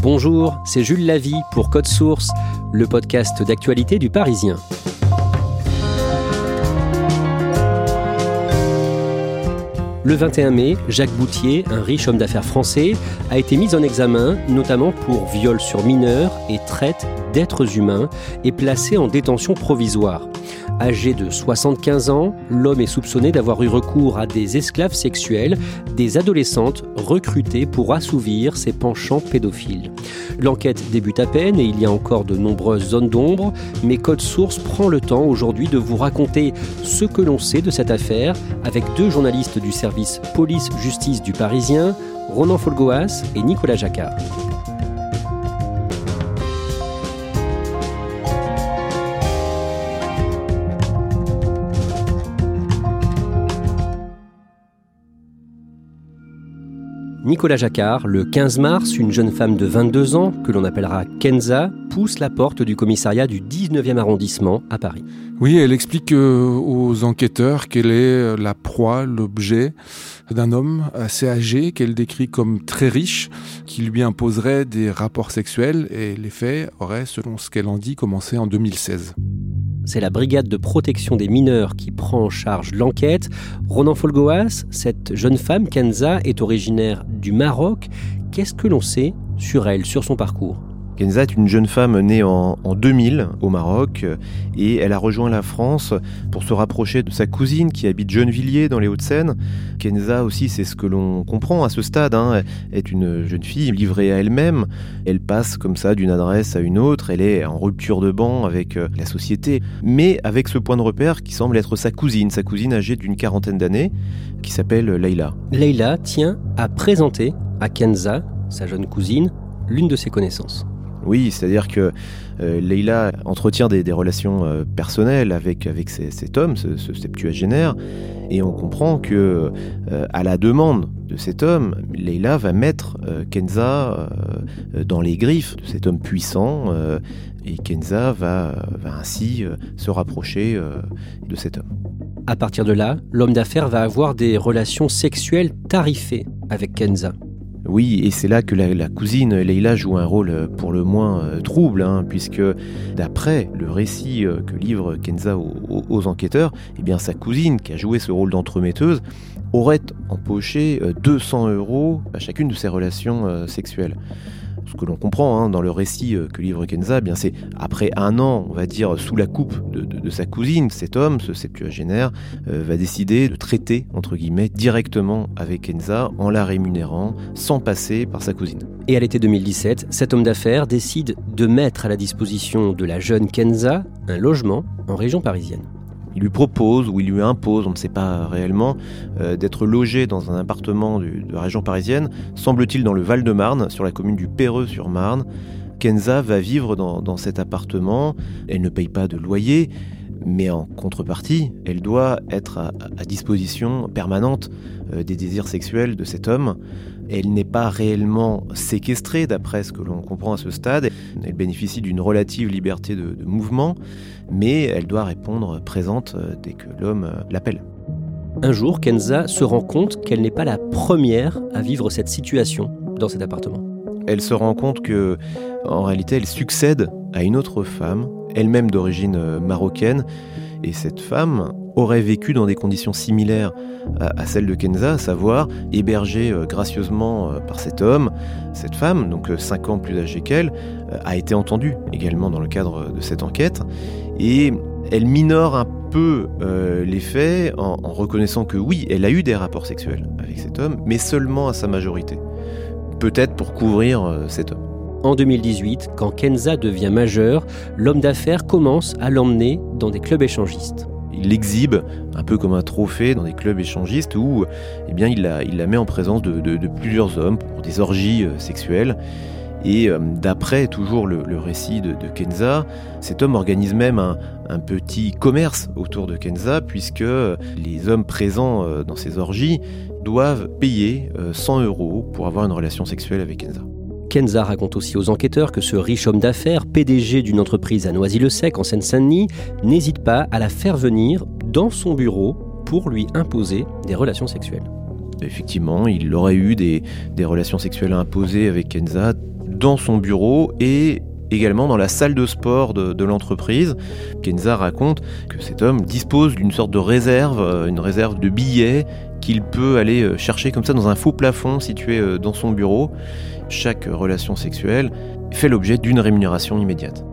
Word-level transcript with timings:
Bonjour, 0.00 0.56
c'est 0.64 0.84
Jules 0.84 1.04
Lavie 1.04 1.42
pour 1.50 1.70
Code 1.70 1.88
Source, 1.88 2.28
le 2.70 2.86
podcast 2.86 3.42
d'actualité 3.42 3.98
du 3.98 4.10
Parisien. 4.10 4.56
Le 10.04 10.14
21 10.14 10.50
mai, 10.52 10.76
Jacques 10.88 11.10
Boutier, 11.10 11.64
un 11.68 11.82
riche 11.82 12.06
homme 12.06 12.16
d'affaires 12.16 12.44
français, 12.44 12.92
a 13.32 13.38
été 13.38 13.56
mis 13.56 13.74
en 13.74 13.82
examen, 13.82 14.38
notamment 14.48 14.92
pour 14.92 15.26
viol 15.26 15.60
sur 15.60 15.84
mineurs 15.84 16.32
et 16.48 16.60
traite 16.64 17.04
d'êtres 17.32 17.76
humains, 17.76 18.08
et 18.44 18.52
placé 18.52 18.96
en 18.96 19.08
détention 19.08 19.54
provisoire. 19.54 20.28
Âgé 20.80 21.12
de 21.12 21.28
75 21.28 22.10
ans, 22.10 22.34
l'homme 22.50 22.80
est 22.80 22.86
soupçonné 22.86 23.32
d'avoir 23.32 23.62
eu 23.62 23.68
recours 23.68 24.18
à 24.18 24.26
des 24.26 24.56
esclaves 24.56 24.94
sexuels, 24.94 25.58
des 25.96 26.16
adolescentes 26.16 26.84
recrutées 26.96 27.66
pour 27.66 27.94
assouvir 27.94 28.56
ses 28.56 28.72
penchants 28.72 29.20
pédophiles. 29.20 29.90
L'enquête 30.38 30.90
débute 30.92 31.18
à 31.18 31.26
peine 31.26 31.58
et 31.58 31.64
il 31.64 31.80
y 31.80 31.84
a 31.84 31.90
encore 31.90 32.24
de 32.24 32.36
nombreuses 32.36 32.90
zones 32.90 33.08
d'ombre, 33.08 33.52
mais 33.82 33.96
Code 33.96 34.20
Source 34.20 34.58
prend 34.58 34.88
le 34.88 35.00
temps 35.00 35.24
aujourd'hui 35.24 35.66
de 35.66 35.78
vous 35.78 35.96
raconter 35.96 36.54
ce 36.84 37.04
que 37.04 37.22
l'on 37.22 37.38
sait 37.38 37.62
de 37.62 37.70
cette 37.70 37.90
affaire 37.90 38.34
avec 38.64 38.84
deux 38.96 39.10
journalistes 39.10 39.58
du 39.58 39.72
service 39.72 40.20
police-justice 40.34 41.22
du 41.22 41.32
Parisien, 41.32 41.96
Ronan 42.28 42.58
Folgoas 42.58 43.24
et 43.34 43.42
Nicolas 43.42 43.76
Jacquard. 43.76 44.16
Nicolas 57.24 57.56
Jacquard, 57.56 58.06
le 58.06 58.24
15 58.24 58.58
mars, 58.58 58.96
une 58.96 59.10
jeune 59.10 59.32
femme 59.32 59.56
de 59.56 59.66
22 59.66 60.14
ans, 60.14 60.30
que 60.30 60.52
l'on 60.52 60.62
appellera 60.62 61.04
Kenza, 61.18 61.70
pousse 61.90 62.20
la 62.20 62.30
porte 62.30 62.62
du 62.62 62.76
commissariat 62.76 63.26
du 63.26 63.40
19e 63.40 63.98
arrondissement 63.98 64.62
à 64.70 64.78
Paris. 64.78 65.04
Oui, 65.40 65.56
elle 65.58 65.72
explique 65.72 66.12
aux 66.12 67.04
enquêteurs 67.04 67.66
qu'elle 67.66 67.90
est 67.90 68.36
la 68.36 68.54
proie, 68.54 69.04
l'objet 69.04 69.74
d'un 70.30 70.52
homme 70.52 70.84
assez 70.94 71.28
âgé 71.28 71.72
qu'elle 71.72 71.94
décrit 71.94 72.28
comme 72.28 72.64
très 72.64 72.88
riche, 72.88 73.30
qui 73.66 73.82
lui 73.82 74.02
imposerait 74.02 74.64
des 74.64 74.90
rapports 74.90 75.32
sexuels 75.32 75.88
et 75.90 76.14
les 76.14 76.30
faits 76.30 76.70
auraient, 76.78 77.06
selon 77.06 77.36
ce 77.36 77.50
qu'elle 77.50 77.66
en 77.66 77.78
dit, 77.78 77.96
commencé 77.96 78.38
en 78.38 78.46
2016. 78.46 79.14
C'est 79.88 80.00
la 80.00 80.10
brigade 80.10 80.48
de 80.48 80.58
protection 80.58 81.16
des 81.16 81.28
mineurs 81.28 81.74
qui 81.74 81.90
prend 81.90 82.24
en 82.24 82.28
charge 82.28 82.72
l'enquête. 82.74 83.30
Ronan 83.70 83.94
Folgoas, 83.94 84.66
cette 84.70 85.16
jeune 85.16 85.38
femme, 85.38 85.66
Kenza, 85.66 86.20
est 86.24 86.42
originaire 86.42 87.06
du 87.08 87.32
Maroc. 87.32 87.88
Qu'est-ce 88.30 88.52
que 88.52 88.68
l'on 88.68 88.82
sait 88.82 89.14
sur 89.38 89.66
elle, 89.66 89.86
sur 89.86 90.04
son 90.04 90.14
parcours? 90.14 90.67
Kenza 90.98 91.22
est 91.22 91.34
une 91.36 91.46
jeune 91.46 91.68
femme 91.68 92.00
née 92.00 92.24
en, 92.24 92.56
2000 92.74 93.28
au 93.40 93.50
Maroc 93.50 94.04
et 94.56 94.78
elle 94.78 94.92
a 94.92 94.98
rejoint 94.98 95.30
la 95.30 95.42
France 95.42 95.94
pour 96.32 96.42
se 96.42 96.52
rapprocher 96.52 97.04
de 97.04 97.12
sa 97.12 97.28
cousine 97.28 97.70
qui 97.70 97.86
habite 97.86 98.10
Gennevilliers 98.10 98.68
dans 98.68 98.80
les 98.80 98.88
Hauts-de-Seine. 98.88 99.36
Kenza 99.78 100.24
aussi, 100.24 100.48
c'est 100.48 100.64
ce 100.64 100.74
que 100.74 100.88
l'on 100.88 101.22
comprend 101.22 101.62
à 101.62 101.68
ce 101.68 101.82
stade, 101.82 102.16
hein, 102.16 102.42
est 102.72 102.90
une 102.90 103.24
jeune 103.28 103.44
fille 103.44 103.70
livrée 103.70 104.10
à 104.10 104.16
elle-même. 104.16 104.66
Elle 105.06 105.20
passe 105.20 105.56
comme 105.56 105.76
ça 105.76 105.94
d'une 105.94 106.10
adresse 106.10 106.56
à 106.56 106.60
une 106.60 106.80
autre, 106.80 107.10
elle 107.10 107.20
est 107.20 107.44
en 107.44 107.60
rupture 107.60 108.00
de 108.00 108.10
banc 108.10 108.44
avec 108.44 108.76
euh, 108.76 108.88
la 108.96 109.06
société, 109.06 109.62
mais 109.84 110.18
avec 110.24 110.48
ce 110.48 110.58
point 110.58 110.76
de 110.76 110.82
repère 110.82 111.22
qui 111.22 111.32
semble 111.32 111.58
être 111.58 111.76
sa 111.76 111.92
cousine, 111.92 112.32
sa 112.32 112.42
cousine 112.42 112.72
âgée 112.72 112.96
d'une 112.96 113.14
quarantaine 113.14 113.56
d'années, 113.56 113.92
qui 114.42 114.50
s'appelle 114.50 114.86
Leïla. 114.86 115.32
Leïla 115.52 115.96
tient 115.98 116.40
à 116.56 116.68
présenter 116.68 117.34
à 117.60 117.68
Kenza, 117.68 118.24
sa 118.48 118.66
jeune 118.66 118.86
cousine, 118.86 119.30
l'une 119.68 119.86
de 119.86 119.94
ses 119.94 120.10
connaissances. 120.10 120.66
Oui, 121.08 121.30
c'est-à-dire 121.30 121.68
que 121.68 121.90
euh, 122.40 122.60
Leïla 122.60 123.12
entretient 123.24 123.68
des, 123.68 123.92
relations 123.92 124.44
euh, 124.44 124.64
personnelles 124.64 125.32
avec, 125.32 125.66
avec 125.66 125.88
cet 125.88 126.36
homme, 126.36 126.54
ce, 126.54 126.76
septuagénaire, 126.92 127.74
et 128.28 128.42
on 128.42 128.52
comprend 128.52 128.98
que, 128.98 129.50
euh, 129.90 130.06
à 130.12 130.22
la 130.22 130.36
demande 130.36 130.90
de 131.06 131.16
cet 131.16 131.42
homme, 131.42 131.76
Leïla 131.94 132.36
va 132.36 132.52
mettre 132.52 132.98
Kenza 133.30 134.10
dans 134.84 135.00
les 135.00 135.16
griffes 135.16 135.56
de 135.56 135.64
cet 135.64 135.86
homme 135.86 135.98
puissant, 135.98 136.66
et 137.46 137.56
Kenza 137.56 138.12
va, 138.12 138.66
va 138.78 138.98
ainsi 138.98 139.44
se 139.78 139.90
rapprocher 139.90 140.60
de 141.26 141.36
cet 141.36 141.56
homme. 141.56 141.70
À 142.26 142.36
partir 142.36 142.66
de 142.66 142.72
là, 142.72 142.98
l'homme 143.10 143.32
d'affaires 143.32 143.68
va 143.68 143.80
avoir 143.80 144.14
des 144.14 144.36
relations 144.36 144.90
sexuelles 144.90 145.52
tarifées 145.70 146.26
avec 146.50 146.74
Kenza. 146.74 147.14
Oui, 147.68 148.00
et 148.02 148.10
c'est 148.10 148.28
là 148.28 148.40
que 148.40 148.54
la, 148.54 148.88
cousine 148.88 149.36
Leila 149.36 149.76
joue 149.76 149.98
un 149.98 150.06
rôle 150.06 150.30
euh, 150.30 150.48
pour 150.48 150.72
le 150.72 150.84
moins 150.84 151.22
euh, 151.22 151.40
trouble, 151.42 151.82
hein, 151.82 152.02
puisque 152.08 152.40
d'après 152.96 153.50
le 153.54 153.70
récit 153.70 154.24
euh, 154.24 154.40
que 154.40 154.56
livre 154.56 154.96
Kenza 154.96 155.36
aux, 155.36 156.06
enquêteurs, 156.06 156.52
eh 156.78 156.98
sa 156.98 157.12
cousine, 157.12 157.60
qui 157.60 157.74
a 157.74 157.76
joué 157.76 157.98
ce 157.98 158.10
rôle 158.10 158.30
d'entremetteuse, 158.30 159.02
aurait 159.52 159.82
empoché 160.08 160.80
200 161.02 161.48
euros 161.50 162.00
à 162.14 162.18
chacune 162.18 162.48
de 162.48 162.54
ses 162.54 162.68
relations 162.68 163.46
sexuelles 163.46 163.96
ce 164.68 164.76
que 164.76 164.84
l'on 164.84 164.96
comprend 164.96 165.40
hein, 165.40 165.50
dans 165.50 165.60
le 165.60 165.70
récit 165.70 166.14
euh, 166.14 166.28
que 166.28 166.42
livre 166.42 166.66
Kenza, 166.66 167.00
eh 167.04 167.10
c'est 167.14 167.32
après 167.58 167.90
un 167.96 168.18
an, 168.18 168.46
on 168.48 168.52
va 168.52 168.66
dire, 168.66 168.98
sous 168.98 169.16
la 169.16 169.26
coupe 169.26 169.54
de, 169.70 170.10
sa 170.10 170.26
cousine, 170.26 170.70
cet 170.70 170.96
homme, 170.96 171.20
ce 171.20 171.32
septuagénaire, 171.32 172.12
euh, 172.48 172.62
va 172.66 172.76
décider 172.76 173.28
de 173.28 173.36
traiter, 173.36 173.86
directement 174.54 175.28
avec 175.36 175.62
Kenza 175.62 176.10
en 176.18 176.30
la 176.30 176.44
rémunérant 176.44 177.14
sans 177.34 177.60
passer 177.60 178.06
par 178.06 178.22
sa 178.22 178.32
cousine. 178.32 178.60
Et 178.86 178.96
à 178.96 179.00
l'été 179.00 179.18
2017, 179.18 179.86
cet 179.90 180.14
homme 180.14 180.22
d'affaires 180.22 180.66
décide 180.66 181.16
de 181.34 181.46
mettre 181.46 181.86
à 181.86 181.88
la 181.88 181.96
disposition 181.96 182.72
de 182.72 182.84
la 182.84 183.00
jeune 183.00 183.28
Kenza 183.28 183.84
un 184.08 184.16
logement 184.16 184.64
en 184.88 184.96
région 184.96 185.20
parisienne 185.20 185.62
il 186.18 186.22
lui 186.22 186.30
propose 186.30 186.88
ou 186.88 186.98
il 186.98 187.06
lui 187.06 187.22
impose, 187.22 187.68
on 187.68 187.70
ne 187.70 187.76
sait 187.76 187.88
pas 187.88 188.26
réellement, 188.26 188.76
euh, 189.20 189.36
d'être 189.36 189.66
logé 189.66 190.08
dans 190.08 190.32
un 190.32 190.36
appartement 190.36 190.98
de 190.98 191.32
la 191.32 191.42
région 191.42 191.62
parisienne, 191.62 192.10
semble-t-il 192.34 192.82
dans 192.82 192.92
le 192.92 193.02
Val-de-Marne, 193.02 193.70
sur 193.70 193.84
la 193.84 193.92
commune 193.92 194.16
du 194.16 194.26
Perreux-sur-Marne. 194.26 195.24
Kenza 195.78 196.20
va 196.20 196.40
vivre 196.40 196.74
dans, 196.74 197.16
cet 197.16 197.38
appartement, 197.38 198.16
elle 198.48 198.62
ne 198.62 198.68
paye 198.68 198.88
pas 198.88 199.06
de 199.06 199.16
loyer, 199.16 199.70
mais 200.26 200.50
en 200.50 200.64
contrepartie, 200.64 201.52
elle 201.64 201.82
doit 201.82 202.18
être 202.32 202.58
à, 202.58 203.04
disposition 203.04 203.88
permanente 203.88 204.50
euh, 204.92 205.04
des 205.04 205.14
désirs 205.14 205.46
sexuels 205.46 205.94
de 205.94 206.02
cet 206.02 206.26
homme. 206.26 206.56
Elle 207.08 207.32
n'est 207.32 207.44
pas 207.44 207.70
réellement 207.70 208.44
séquestrée, 208.54 209.28
d'après 209.28 209.62
ce 209.62 209.72
que 209.72 209.82
l'on 209.82 210.02
comprend 210.02 210.32
à 210.32 210.36
ce 210.36 210.50
stade. 210.50 210.90
Elle 211.22 211.32
bénéficie 211.34 211.80
d'une 211.80 212.00
relative 212.00 212.48
liberté 212.48 212.96
de, 212.96 213.16
mouvement, 213.24 213.76
mais 214.30 214.64
elle 214.64 214.86
doit 214.86 215.04
répondre 215.04 215.60
présente 215.60 216.14
euh, 216.16 216.34
dès 216.42 216.52
que 216.52 216.66
l'homme 216.78 217.04
euh, 217.04 217.22
l'appelle. 217.30 217.62
Un 218.42 218.52
jour, 218.52 218.80
Kenza 218.80 219.26
se 219.26 219.42
rend 219.42 219.60
compte 219.60 220.04
qu'elle 220.04 220.20
n'est 220.20 220.30
pas 220.30 220.44
la 220.44 220.58
première 220.58 221.40
à 221.54 221.60
vivre 221.60 221.90
cette 221.90 222.08
situation 222.08 222.70
dans 222.98 223.08
cet 223.08 223.22
appartement. 223.22 223.62
Elle 224.06 224.20
se 224.20 224.34
rend 224.34 224.54
compte 224.54 224.80
que, 224.80 225.18
en 225.64 225.82
réalité, 225.82 226.16
elle 226.16 226.26
succède 226.26 226.88
à 227.12 227.24
une 227.24 227.36
autre 227.36 227.62
femme, 227.62 228.08
elle-même 228.34 228.70
d'origine 228.70 229.16
euh, 229.16 229.40
marocaine, 229.40 230.04
et 230.62 230.72
cette 230.72 231.00
femme 231.00 231.52
aurait 231.76 232.00
vécu 232.00 232.32
dans 232.32 232.46
des 232.46 232.56
conditions 232.56 232.92
similaires 232.92 233.52
à, 234.00 234.26
celles 234.26 234.46
de 234.46 234.54
Kenza, 234.56 234.94
à 234.94 234.98
savoir 234.98 235.46
hébergée 235.70 236.34
gracieusement 236.48 237.34
par 237.46 237.60
cet 237.60 237.80
homme. 237.80 238.10
Cette 238.58 238.74
femme, 238.74 239.08
donc 239.08 239.30
5 239.38 239.68
ans 239.68 239.78
plus 239.78 240.00
âgée 240.00 240.20
qu'elle, 240.20 240.52
a 241.04 241.14
été 241.14 241.32
entendue 241.32 241.76
également 241.92 242.28
dans 242.28 242.40
le 242.40 242.48
cadre 242.48 242.90
de 242.90 243.00
cette 243.00 243.22
enquête. 243.22 243.62
Et 244.18 244.52
elle 244.90 245.06
minore 245.06 245.54
un 245.54 245.66
peu 245.92 246.26
les 246.84 246.98
faits 246.98 247.54
en, 247.56 247.76
reconnaissant 247.76 248.44
que 248.44 248.56
oui, 248.56 248.84
elle 248.90 249.04
a 249.04 249.10
eu 249.10 249.22
des 249.22 249.36
rapports 249.36 249.64
sexuels 249.64 250.08
avec 250.18 250.40
cet 250.40 250.58
homme, 250.58 250.82
mais 250.86 250.98
seulement 250.98 251.46
à 251.46 251.52
sa 251.52 251.68
majorité. 251.68 252.18
Peut-être 252.98 253.36
pour 253.36 253.54
couvrir 253.54 254.24
cet 254.26 254.50
homme. 254.50 254.66
En 255.04 255.14
2018, 255.14 255.90
quand 255.94 256.10
Kenza 256.10 256.56
devient 256.56 256.90
majeur, 256.90 257.46
l'homme 257.76 258.00
d'affaires 258.00 258.44
commence 258.44 258.94
à 259.00 259.08
l'emmener 259.08 259.60
dans 259.74 259.90
des 259.90 260.00
clubs 260.00 260.22
échangistes. 260.22 260.88
Il 261.20 261.30
l'exhibe 261.30 261.76
un 262.14 262.22
peu 262.22 262.38
comme 262.38 262.54
un 262.54 262.62
trophée 262.62 263.14
dans 263.14 263.24
des 263.24 263.32
clubs 263.32 263.58
échangistes 263.58 264.14
où 264.14 264.44
eh 264.88 265.02
il, 265.10 265.22
la, 265.22 265.66
met 265.66 265.76
en 265.76 265.84
présence 265.84 266.22
de, 266.22 266.68
plusieurs 266.68 267.18
hommes 267.18 267.38
pour 267.38 267.60
des 267.60 267.80
orgies 267.80 268.24
euh, 268.24 268.38
sexuelles. 268.38 268.96
Et 269.64 269.88
euh, 269.88 269.98
d'après 269.98 270.68
toujours 270.68 271.08
le, 271.08 271.38
récit 271.38 271.80
de, 271.80 271.94
Kenza, 272.14 272.66
cet 273.00 273.22
homme 273.22 273.34
organise 273.34 273.74
même 273.74 273.98
un, 273.98 274.58
petit 274.60 275.12
commerce 275.12 275.68
autour 275.74 276.06
de 276.06 276.16
Kenza, 276.16 276.60
puisque 276.60 277.00
les 277.00 277.88
hommes 277.88 278.04
présents 278.04 278.64
euh, 278.64 278.84
dans 278.84 278.96
ces 278.96 279.18
orgies 279.18 279.60
doivent 280.04 280.48
payer 280.60 281.10
100 281.32 281.62
euros 281.62 282.08
pour 282.12 282.28
avoir 282.28 282.44
une 282.44 282.52
relation 282.52 282.84
sexuelle 282.84 283.20
avec 283.20 283.38
Kenza. 283.38 283.60
Kenza 284.08 284.42
raconte 284.42 284.76
aussi 284.76 284.96
aux 284.96 285.10
enquêteurs 285.10 285.52
que 285.52 285.60
ce 285.60 285.76
riche 285.76 286.06
homme 286.06 286.18
d'affaires, 286.18 286.64
PDG 286.66 287.22
d'une 287.22 287.40
entreprise 287.40 287.86
à 287.86 287.92
Noisy-le-Sec 287.92 288.58
en 288.58 288.64
Seine-Saint-Denis, 288.64 289.28
n'hésite 289.62 289.98
pas 289.98 290.26
à 290.30 290.38
la 290.38 290.48
faire 290.48 290.76
venir 290.76 291.24
dans 291.44 291.70
son 291.70 291.94
bureau 291.94 292.34
pour 292.64 292.88
lui 292.88 293.06
imposer 293.14 293.66
des 293.86 293.94
relations 293.94 294.26
sexuelles. 294.26 294.64
Effectivement, 295.20 295.86
il 295.86 296.14
aurait 296.14 296.34
eu 296.34 296.56
des, 296.56 296.82
relations 297.22 297.58
sexuelles 297.58 297.92
imposées 297.92 298.48
avec 298.48 298.68
Kenza 298.68 299.12
dans 299.46 299.76
son 299.76 299.98
bureau 299.98 300.52
et 300.60 301.02
également 301.30 301.68
dans 301.68 301.76
la 301.76 301.88
salle 301.88 302.14
de 302.14 302.24
sport 302.24 302.72
de, 302.72 302.94
de 302.94 303.04
l'entreprise. 303.04 303.76
Kenza 304.22 304.56
raconte 304.56 305.02
que 305.28 305.42
cet 305.42 305.60
homme 305.60 305.82
dispose 305.82 306.34
d'une 306.34 306.52
sorte 306.52 306.70
de 306.70 306.78
réserve, 306.78 307.40
euh, 307.40 307.66
une 307.66 307.80
réserve 307.80 308.18
de 308.18 308.28
billets 308.30 308.86
qu'il 309.20 309.42
peut 309.42 309.78
aller 309.78 310.02
euh, 310.02 310.16
chercher 310.16 310.52
comme 310.52 310.64
ça 310.64 310.72
dans 310.72 310.88
un 310.88 310.94
faux 310.94 311.12
plafond 311.12 311.60
situé 311.60 311.98
euh, 311.98 312.18
dans 312.18 312.32
son 312.32 312.52
bureau 312.52 312.90
chaque 313.48 313.84
relation 313.84 314.36
sexuelle 314.36 314.90
fait 315.32 315.48
l'objet 315.48 315.78
d'une 315.78 316.00
rémunération 316.00 316.58
immédiate. 316.58 317.04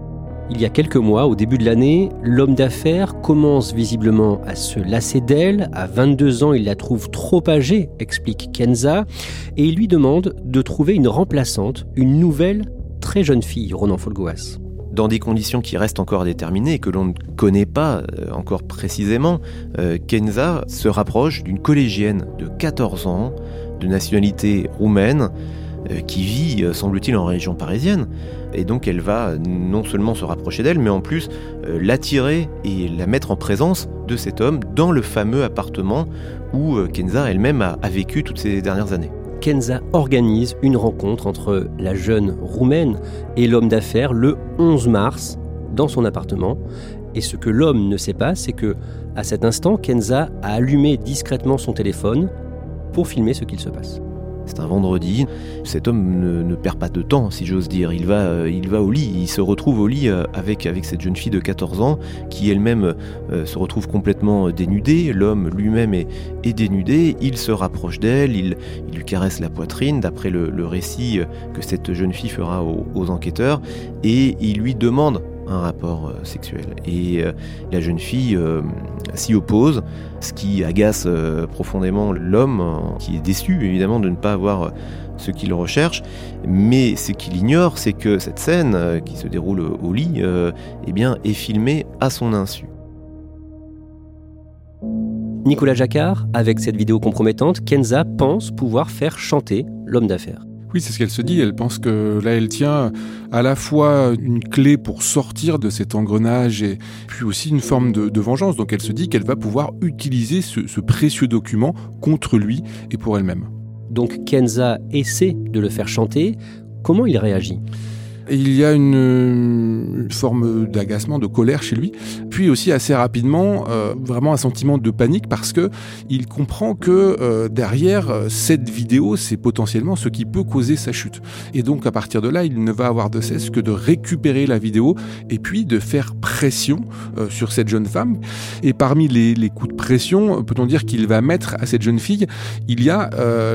Il 0.52 0.62
y 0.62 0.66
a 0.66 0.70
quelques 0.70 0.98
mois, 0.98 1.26
au 1.26 1.36
début 1.36 1.58
de 1.58 1.66
l'année, 1.66 2.10
l'homme 2.22 2.54
d'affaires 2.54 3.20
commence 3.22 3.74
visiblement 3.74 4.42
à 4.46 4.54
se 4.54 4.80
lasser 4.80 5.20
d'elle. 5.20 5.70
À 5.74 5.88
22 5.88 6.44
ans, 6.44 6.54
il 6.54 6.66
la 6.66 6.76
trouve 6.76 7.10
trop 7.10 7.44
âgée, 7.50 7.90
explique 7.98 8.52
Kenza, 8.54 9.06
et 9.58 9.66
il 9.66 9.76
lui 9.76 9.88
demande 9.88 10.36
de 10.44 10.62
trouver 10.62 10.94
une 10.94 11.08
remplaçante, 11.08 11.88
une 11.96 12.20
nouvelle 12.20 12.66
très 13.02 13.24
jeune 13.24 13.42
fille, 13.42 13.74
Ronan 13.74 13.98
Folgoas. 13.98 14.60
Dans 14.96 15.10
des 15.10 15.20
conditions 15.20 15.60
qui 15.60 15.76
restent 15.76 16.00
encore 16.00 16.24
déterminées 16.24 16.76
et 16.76 16.80
que 16.80 16.90
l'on 16.90 17.06
ne 17.06 17.14
connaît 17.36 17.66
pas 17.66 17.98
euh, 17.98 18.32
encore 18.32 18.64
précisément, 18.64 19.42
euh, 19.78 19.98
Kenza 19.98 20.64
se 20.68 20.88
rapproche 20.88 21.44
d'une 21.44 21.60
collégienne 21.60 22.26
de 22.40 22.48
14 22.48 23.06
ans, 23.06 23.34
de 23.82 23.88
nationalité 23.88 24.70
roumaine, 24.80 25.32
euh, 25.92 26.00
qui 26.00 26.24
vit, 26.24 26.66
semble-t-il, 26.74 27.18
en 27.18 27.26
région 27.26 27.56
parisienne. 27.56 28.08
Et 28.54 28.64
donc 28.64 28.88
elle 28.88 29.02
va 29.02 29.34
non 29.38 29.84
seulement 29.84 30.16
se 30.16 30.24
rapprocher 30.24 30.64
d'elle, 30.64 30.80
mais 30.80 30.90
en 30.90 31.02
plus 31.02 31.28
l'attirer 31.68 32.48
et 32.64 32.88
la 32.88 33.06
mettre 33.06 33.32
en 33.32 33.36
présence 33.36 33.90
de 34.08 34.16
cet 34.16 34.40
homme 34.40 34.62
dans 34.76 34.94
le 34.94 35.02
fameux 35.02 35.44
appartement 35.44 36.06
où 36.54 36.78
Kenza 36.88 37.30
elle-même 37.30 37.62
a, 37.62 37.78
vécu 37.90 38.24
toutes 38.24 38.40
ces 38.40 38.62
dernières 38.62 38.94
années. 38.94 39.12
Kenza 39.46 39.82
organise 39.94 40.58
une 40.64 40.76
rencontre 40.76 41.28
entre 41.28 41.70
la 41.78 41.94
jeune 41.94 42.36
roumaine 42.42 43.00
et 43.38 43.48
l'homme 43.48 43.70
d'affaires 43.70 44.12
le 44.12 44.38
11 44.58 44.88
mars 44.88 45.38
dans 45.76 45.88
son 45.88 46.04
appartement. 46.04 46.58
Et 47.14 47.22
ce 47.22 47.38
que 47.38 47.52
l'homme 47.52 47.88
ne 47.88 47.96
sait 47.96 48.16
pas, 48.16 48.34
c'est 48.34 48.54
que 48.54 48.76
à 49.16 49.24
cet 49.24 49.46
instant, 49.46 49.78
Kenza 49.78 50.30
a 50.42 50.54
allumé 50.54 50.98
discrètement 50.98 51.60
son 51.60 51.74
téléphone 51.74 52.28
pour 52.92 53.08
filmer 53.08 53.36
ce 53.36 53.44
qu'il 53.44 53.60
se 53.60 53.70
passe. 53.70 54.02
C'est 54.46 54.60
un 54.60 54.68
vendredi. 54.68 55.26
Cet 55.64 55.88
homme 55.88 56.20
ne, 56.44 56.56
perd 56.56 56.78
pas 56.78 56.90
de 56.90 57.02
temps, 57.02 57.32
si 57.32 57.46
j'ose 57.46 57.68
dire. 57.68 57.92
Il 57.94 58.06
va, 58.06 58.22
euh, 58.22 58.50
il 58.50 58.70
va 58.70 58.82
au 58.82 58.92
lit. 58.92 59.12
Il 59.16 59.28
se 59.28 59.42
retrouve 59.42 59.80
au 59.80 59.88
lit 59.88 60.08
euh, 60.08 60.24
avec, 60.34 60.68
cette 60.84 61.02
jeune 61.02 61.16
fille 61.16 61.32
de 61.32 61.40
14 61.40 61.82
ans 61.82 62.00
qui 62.30 62.50
elle-même 62.50 62.96
euh, 63.32 63.46
se 63.46 63.58
retrouve 63.58 63.88
complètement 63.88 64.50
dénudée. 64.50 65.14
L'homme 65.14 65.50
lui-même 65.50 65.94
est, 65.94 66.08
dénudé. 66.54 67.16
Il 67.22 67.38
se 67.38 67.52
rapproche 67.52 68.00
d'elle. 68.00 68.36
Il, 68.36 68.56
lui 68.94 69.04
caresse 69.04 69.40
la 69.40 69.50
poitrine, 69.50 70.00
d'après 70.00 70.30
le, 70.30 70.66
récit 70.66 71.20
que 71.54 71.62
cette 71.62 71.94
jeune 71.94 72.14
fille 72.14 72.30
fera 72.30 72.64
aux 72.64 73.10
enquêteurs. 73.10 73.62
Et 74.04 74.36
il 74.40 74.60
lui 74.60 74.74
demande 74.74 75.22
un 75.48 75.60
rapport 75.60 76.08
euh, 76.08 76.24
sexuel. 76.24 76.66
Et 76.86 77.24
euh, 77.24 77.32
la 77.72 77.80
jeune 77.80 78.00
fille 78.00 78.36
euh, 78.36 78.62
s'y 79.14 79.34
oppose, 79.34 79.84
ce 80.20 80.34
qui 80.34 80.64
agace 80.64 81.08
profondément 81.52 82.12
l'homme, 82.12 82.96
qui 83.00 83.16
est 83.16 83.22
déçu 83.22 83.64
évidemment 83.64 84.00
de 84.00 84.10
ne 84.10 84.16
pas 84.16 84.34
avoir 84.34 84.72
ce 85.18 85.32
qu'il 85.32 85.54
recherche. 85.54 86.02
Mais 86.48 86.96
ce 86.96 87.12
qu'il 87.12 87.38
ignore, 87.38 87.78
c'est 87.78 87.94
que 87.94 88.18
cette 88.18 88.40
scène 88.40 89.02
qui 89.06 89.16
se 89.16 89.28
déroule 89.28 89.62
au 89.62 89.94
lit 89.94 90.22
eh 90.88 90.92
bien, 90.92 91.18
est 91.24 91.34
filmée 91.34 91.86
à 92.00 92.10
son 92.10 92.34
insu. 92.34 92.66
Nicolas 95.46 95.76
Jacquard, 95.76 96.26
avec 96.34 96.60
cette 96.60 96.76
vidéo 96.76 97.00
compromettante, 97.00 97.64
Kenza 97.64 98.04
pense 98.04 98.50
pouvoir 98.50 98.90
faire 98.90 99.20
chanter 99.20 99.66
l'homme 99.86 100.08
d'affaires. 100.08 100.44
Oui, 100.76 100.82
c'est 100.82 100.92
ce 100.92 100.98
qu'elle 100.98 101.10
se 101.10 101.22
dit. 101.22 101.40
Elle 101.40 101.56
pense 101.56 101.80
que 101.80 102.20
là, 102.22 102.32
elle 102.32 102.50
tient 102.50 102.92
à 103.32 103.42
la 103.42 103.56
fois 103.56 104.14
une 104.20 104.42
clé 104.42 104.76
pour 104.76 105.04
sortir 105.04 105.58
de 105.58 105.70
cet 105.70 105.96
engrenage 105.96 106.64
et 106.64 106.80
puis 107.08 107.24
aussi 107.24 107.48
une 107.48 107.62
forme 107.62 107.94
de, 107.94 108.20
vengeance. 108.20 108.58
Donc 108.58 108.74
elle 108.74 108.82
se 108.82 108.92
dit 108.92 109.08
qu'elle 109.08 109.24
va 109.24 109.38
pouvoir 109.38 109.72
utiliser 109.82 110.42
ce 110.42 110.82
précieux 110.82 111.30
document 111.30 111.74
contre 112.02 112.38
lui 112.38 112.62
et 112.92 112.98
pour 112.98 113.18
elle-même. 113.18 113.46
Donc 113.90 114.26
Kenza 114.26 114.78
essaie 114.92 115.34
de 115.34 115.62
le 115.62 115.70
faire 115.70 115.88
chanter. 115.88 116.36
Comment 116.84 117.06
il 117.06 117.18
réagit? 117.18 117.62
Il 118.30 118.54
y 118.54 118.64
a 118.64 118.74
une, 118.74 120.08
forme 120.12 120.68
d'agacement, 120.68 121.20
de 121.20 121.28
colère 121.28 121.64
chez 121.64 121.76
lui, 121.76 121.92
puis 122.30 122.50
aussi 122.50 122.72
assez 122.72 122.94
rapidement, 122.94 123.66
euh, 123.70 123.94
vraiment 124.00 124.34
un 124.34 124.38
sentiment 124.38 124.78
de 124.78 124.92
panique 124.92 125.28
parce 125.28 125.54
que 125.54 125.70
il 126.10 126.28
comprend 126.28 126.76
que 126.76 127.18
euh, 127.20 127.50
derrière 127.50 128.10
euh, 128.10 128.30
cette 128.30 128.70
vidéo, 128.70 129.16
c'est 129.16 129.38
potentiellement 129.38 129.96
ce 129.96 130.10
qui 130.10 130.26
peut 130.26 130.44
causer 130.44 130.76
sa 130.76 130.92
chute. 130.92 131.22
Et 131.54 131.64
donc 131.64 131.86
à 131.86 131.92
partir 131.92 132.22
de 132.22 132.30
là, 132.30 132.44
il 132.44 132.64
ne 132.64 132.72
va 132.72 132.88
avoir 132.88 133.10
de 133.10 133.22
cesse 133.22 133.50
que 133.50 133.60
de 133.60 133.72
récupérer 133.72 134.46
la 134.46 134.58
vidéo 134.58 134.96
et 135.30 135.40
puis 135.40 135.66
de 135.66 135.80
faire 135.80 136.16
pression 136.16 136.82
sur 137.30 137.52
cette 137.52 137.68
jeune 137.68 137.86
femme. 137.86 138.18
Et 138.64 138.74
parmi 138.74 139.08
les, 139.08 139.50
coups 139.50 139.70
de 139.70 139.76
pression, 139.76 140.44
peut-on 140.44 140.66
dire 140.66 140.86
qu'il 140.86 141.08
va 141.08 141.22
mettre 141.22 141.56
à 141.60 141.66
cette 141.66 141.82
jeune 141.82 142.00
fille, 142.00 142.26
il 142.68 142.84
y 142.84 142.90
a 142.90 143.10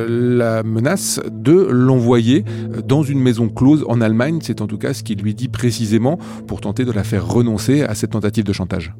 la 0.08 0.62
menace 0.62 1.20
de 1.30 1.52
l'envoyer 1.52 2.44
dans 2.86 3.02
une 3.02 3.20
maison 3.20 3.48
close 3.48 3.84
en 3.88 4.00
Allemagne. 4.00 4.38
En 4.60 4.66
tout 4.66 4.78
cas 4.78 4.94
ce 4.94 5.02
qu'il 5.02 5.20
lui 5.20 5.34
dit 5.34 5.48
précisément 5.48 6.18
pour 6.46 6.60
tenter 6.60 6.84
de 6.84 6.92
la 6.92 7.04
faire 7.04 7.26
renoncer 7.26 7.82
à 7.82 7.94
cette 7.94 8.10
tentative 8.10 8.44
de 8.44 8.52
chantage. 8.52 8.94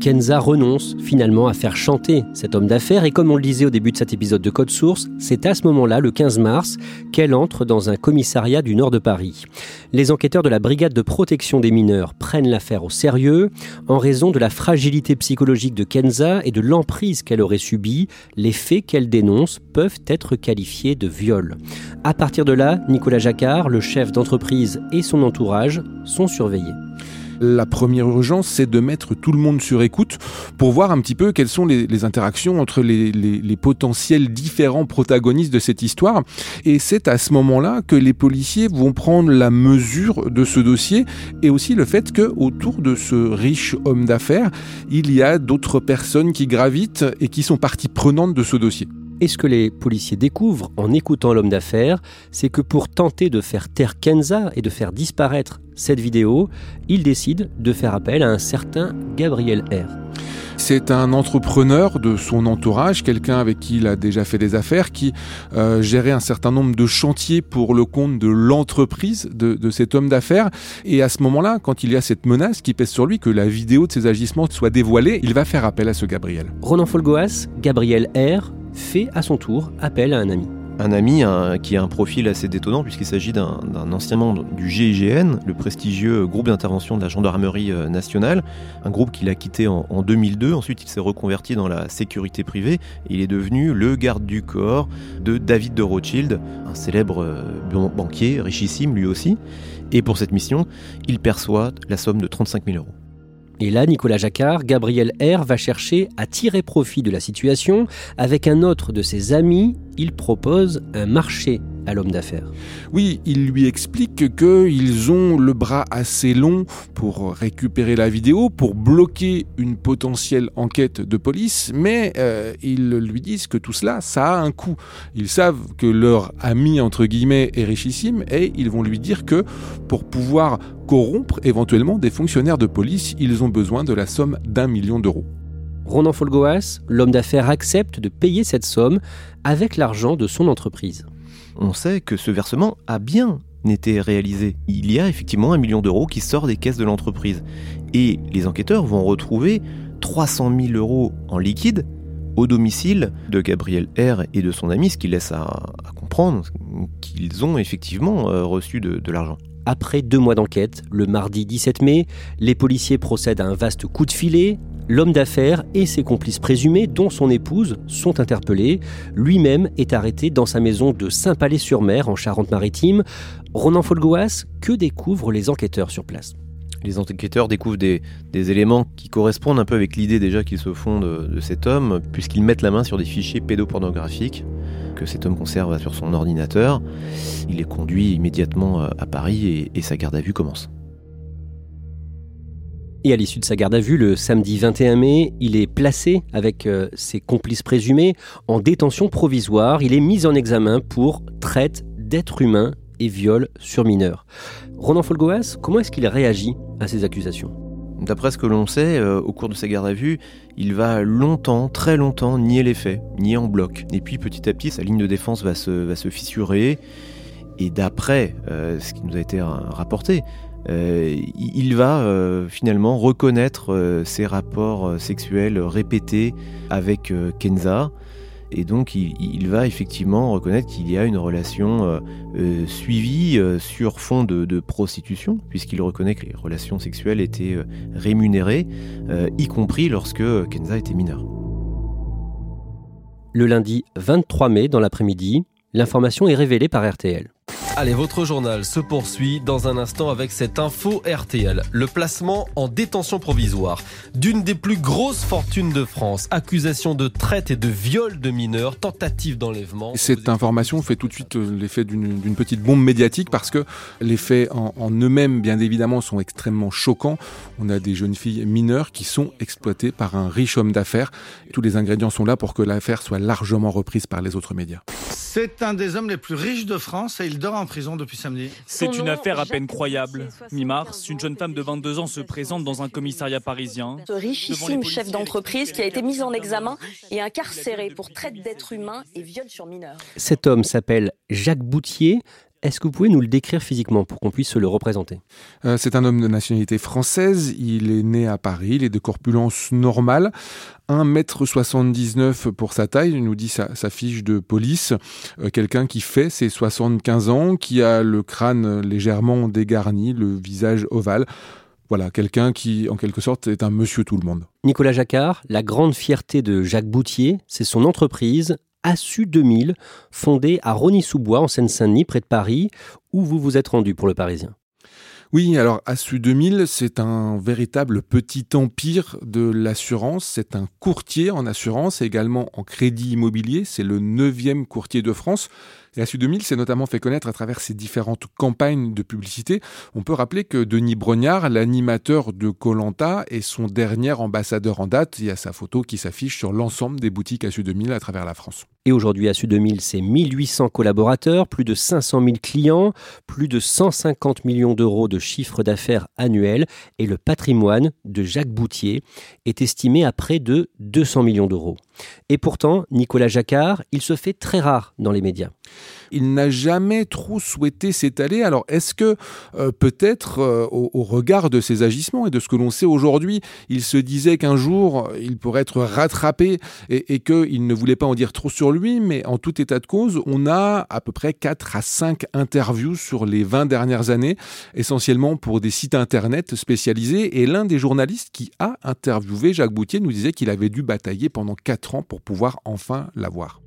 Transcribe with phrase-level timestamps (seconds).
[0.00, 3.70] Kenza renonce finalement à faire chanter cet homme d'affaires et comme on le disait au
[3.70, 6.78] début de cet épisode de Code Source, c'est à ce moment-là, le 15 mars,
[7.12, 9.44] qu'elle entre dans un commissariat du nord de Paris.
[9.92, 13.50] Les enquêteurs de la brigade de protection des mineurs prennent l'affaire au sérieux.
[13.88, 18.52] En raison de la fragilité psychologique de Kenza et de l'emprise qu'elle aurait subie, les
[18.52, 21.58] faits qu'elle dénonce peuvent être qualifiés de viol.
[22.04, 26.72] À partir de là, Nicolas Jacquard, le chef d'entreprise et son entourage sont surveillés.
[27.42, 30.18] La première urgence, c'est de mettre tout le monde sur écoute
[30.58, 35.58] pour voir un petit peu quelles sont les, interactions entre les, potentiels différents protagonistes de
[35.58, 36.22] cette histoire.
[36.66, 41.06] Et c'est à ce moment-là que les policiers vont prendre la mesure de ce dossier
[41.42, 44.50] et aussi le fait que autour de ce riche homme d'affaires,
[44.90, 48.86] il y a d'autres personnes qui gravitent et qui sont partie prenante de ce dossier.
[49.20, 52.00] Et ce que les policiers découvrent en écoutant l'homme d'affaires,
[52.30, 56.48] c'est que pour tenter de faire taire Kenza et de faire disparaître cette vidéo,
[56.88, 60.00] ils décident de faire appel à un certain Gabriel R.
[60.60, 64.92] C'est un entrepreneur de son entourage, quelqu'un avec qui il a déjà fait des affaires,
[64.92, 65.14] qui
[65.54, 69.94] euh, gérait un certain nombre de chantiers pour le compte de l'entreprise de, de, cet
[69.94, 70.50] homme d'affaires.
[70.84, 73.30] Et à ce moment-là, quand il y a cette menace qui pèse sur lui, que
[73.30, 76.52] la vidéo de ses agissements soit dévoilée, il va faire appel à ce Gabriel.
[76.60, 80.48] Ronan Folgoas, Gabriel R, fait à son tour appel à un ami
[80.80, 81.22] un ami
[81.62, 86.26] qui a un profil assez détonnant puisqu'il s'agit d'un ancien membre du GIGN, le prestigieux
[86.26, 88.42] groupe d'intervention de la gendarmerie euh, nationale,
[88.84, 90.54] un groupe qu'il a quitté en, 2002.
[90.54, 92.78] Ensuite, il s'est reconverti dans la sécurité privée.
[93.08, 94.88] il est devenu le garde du corps
[95.20, 99.36] de David de Rothschild, un célèbre euh, banquier, richissime lui aussi.
[99.92, 100.66] Et pour cette mission,
[101.08, 102.99] il perçoit la somme de 35 000 euros.
[103.62, 107.86] Et là, Nicolas Jacquard, Gabriel R va chercher à tirer profit de la situation.
[108.16, 112.50] Avec un autre de ses amis, il propose un marché à l'homme d'affaires.
[112.92, 118.74] Oui, il lui explique qu'ils ont le bras assez long pour récupérer la vidéo, pour
[118.74, 124.34] bloquer une potentielle enquête de police, mais euh, ils lui disent que tout cela, ça
[124.34, 124.76] a un coût.
[125.14, 129.44] Ils savent que leur ami, entre guillemets, est richissime, et ils vont lui dire que
[129.88, 134.66] pour pouvoir corrompre éventuellement des fonctionnaires de police, ils ont besoin de la somme d'un
[134.66, 135.24] million d'euros.
[135.90, 139.00] Ronan Folgoas, l'homme d'affaires, accepte de payer cette somme
[139.44, 141.04] avec l'argent de son entreprise
[141.60, 144.56] on sait que ce versement a bien été réalisé.
[144.66, 147.44] Il y a effectivement un million d'euros qui sort des caisses de l'entreprise.
[147.92, 149.60] Et les enquêteurs vont retrouver
[150.00, 151.86] 300 000 euros en liquide
[152.36, 156.44] au domicile de Gabriel R et de son ami, ce qui laisse à, comprendre
[157.02, 159.36] qu'ils ont effectivement euh, reçu de l'argent.
[159.66, 162.06] Après deux mois d'enquête, le mardi 17 mai,
[162.38, 164.58] les policiers procèdent à un vaste coup de filet
[164.90, 168.80] L'homme d'affaires et ses complices présumés, dont son épouse, sont interpellés.
[169.14, 173.04] Lui-même est arrêté dans sa maison de Saint-Palais-sur-Mer, en Charente-Maritime.
[173.54, 176.32] Ronan Folgoas, que découvrent les enquêteurs sur place?
[176.82, 180.98] Les enquêteurs découvrent des, éléments qui correspondent un peu avec l'idée déjà qu'ils se font
[180.98, 184.44] de, cet homme, puisqu'ils mettent la main sur des fichiers pédopornographiques
[184.96, 186.82] que cet homme conserve sur son ordinateur.
[187.48, 190.68] Il est conduit immédiatement à Paris et sa garde à vue commence.
[193.02, 196.22] Et à l'issue de sa garde à vue, le samedi 21 mai, il est placé
[196.34, 198.14] avec euh, ses complices présumés
[198.46, 199.82] en détention provisoire.
[199.82, 204.26] Il est mis en examen pour traite d'êtres humains et viol sur mineurs.
[204.76, 207.50] Ronan Folgoas, comment est-ce qu'il réagit à ces accusations?
[208.02, 210.18] D'après ce que l'on sait, euh, au cours de sa garde à vue,
[210.58, 213.86] il va longtemps, très longtemps, nier les faits, nier en bloc.
[213.94, 216.78] Et puis petit à petit, sa ligne de défense va se, fissurer.
[217.58, 220.22] Et d'après euh, ce qui nous a été rapporté,
[220.68, 226.34] euh, il va euh, finalement reconnaître euh, ses rapports sexuels répétés
[226.68, 227.90] avec Kenza.
[228.52, 232.00] Et donc il, va effectivement reconnaître qu'il y a une relation
[232.66, 237.56] suivie sur fond de, prostitution, puisqu'il reconnaît que les relations sexuelles étaient
[237.94, 238.66] rémunérées,
[239.38, 241.24] y compris lorsque Kenza était mineure.
[243.32, 247.28] Le lundi 23 mai, dans l'après-midi, l'information est révélée par RTL.
[247.80, 251.62] Allez, votre journal se poursuit dans un instant avec cette info RTL.
[251.72, 253.80] Le placement en détention provisoire
[254.14, 256.28] d'une des plus grosses fortunes de France.
[256.30, 259.94] Accusation de traite et de viol de mineurs, tentative d'enlèvement.
[259.94, 263.64] Cette information fait tout de suite euh, l'effet d'une petite bombe médiatique parce que
[264.02, 267.16] les faits en, en eux-mêmes, bien évidemment, sont extrêmement choquants.
[267.58, 271.12] On a des jeunes filles mineures qui sont exploitées par un riche homme d'affaires.
[271.54, 274.82] Tous les ingrédients sont là pour que l'affaire soit largement reprise par les autres médias.
[275.32, 278.16] C'est un des hommes les plus riches de France et il dort en prison depuis
[278.16, 278.50] samedi.
[278.66, 280.28] C'est une affaire à peine croyable.
[280.50, 283.98] Mi-mars, une jeune femme de 22 ans se présente dans un commissariat parisien.
[284.08, 286.78] Ce richissime chef d'entreprise qui a été mis en examen
[287.12, 289.98] et incarcéré pour traite d'êtres humains et viol sur mineurs.
[290.16, 292.18] Cet homme s'appelle Jacques Boutier.
[292.62, 295.20] Est-ce que vous pouvez nous le décrire physiquement pour qu'on puisse se le représenter?
[295.64, 297.54] Euh, C'est un homme de nationalité française.
[297.58, 298.72] Il est né à Paris.
[298.72, 300.30] Il est de corpulence normale.
[300.90, 304.92] 1m79 pour sa taille, nous dit sa, fiche de police.
[305.38, 310.86] Euh, quelqu'un qui fait ses 75 ans, qui a le crâne légèrement dégarni, le visage
[310.90, 311.24] ovale.
[311.88, 314.44] Voilà, quelqu'un qui, en quelque sorte, est un monsieur tout le monde.
[314.64, 319.74] Nicolas Jacquard, la grande fierté de Jacques Boutier, c'est son entreprise, Assu 2000,
[320.10, 322.70] fondé à Rony-sous-Bois en Seine-Saint-Denis, près de Paris,
[323.12, 324.54] où vous vous êtes rendu pour le Parisien.
[325.32, 330.24] Oui, alors Assu 2000, c'est un véritable petit empire de l'assurance.
[330.24, 333.64] C'est un courtier en assurance et également en crédit immobilier.
[333.64, 335.48] C'est le neuvième courtier de France.
[335.96, 339.60] Et Assu 2000 s'est notamment fait connaître à travers ses différentes campagnes de publicité.
[339.94, 345.18] On peut rappeler que Denis Brognard, l'animateur de Colanta, est son dernier ambassadeur en date.
[345.18, 348.24] Il y a sa photo qui s'affiche sur l'ensemble des boutiques Assu 2000 à travers
[348.24, 348.66] la France.
[348.86, 352.94] Et aujourd'hui, à Sud 2000, c'est 1800 collaborateurs, plus de 500 000 clients,
[353.26, 356.64] plus de 150 millions d'euros de chiffre d'affaires annuel
[356.98, 359.02] et le patrimoine de Jacques Boutier
[359.44, 361.76] est estimé à près de 200 millions d'euros.
[362.30, 365.50] Et pourtant, Nicolas Jacquard, il se fait très rare dans les médias
[366.10, 368.42] il n'a jamais trop souhaité s'étaler.
[368.42, 369.16] Alors est-ce que
[369.56, 373.40] euh, peut-être euh, au, regard de ses agissements et de ce que l'on sait aujourd'hui,
[373.68, 376.58] il se disait qu'un jour il pourrait être rattrapé
[376.88, 379.78] et, et qu'il ne voulait pas en dire trop sur lui, mais en tout état
[379.78, 384.10] de cause, on a à peu près 4 à 5 interviews sur les 20 dernières
[384.10, 384.36] années,
[384.74, 387.40] essentiellement pour des sites internet spécialisés.
[387.40, 391.28] Et l'un des journalistes qui a interviewé Jacques Boutier nous disait qu'il avait dû batailler
[391.28, 393.60] pendant 4 ans pour pouvoir enfin l'avoir.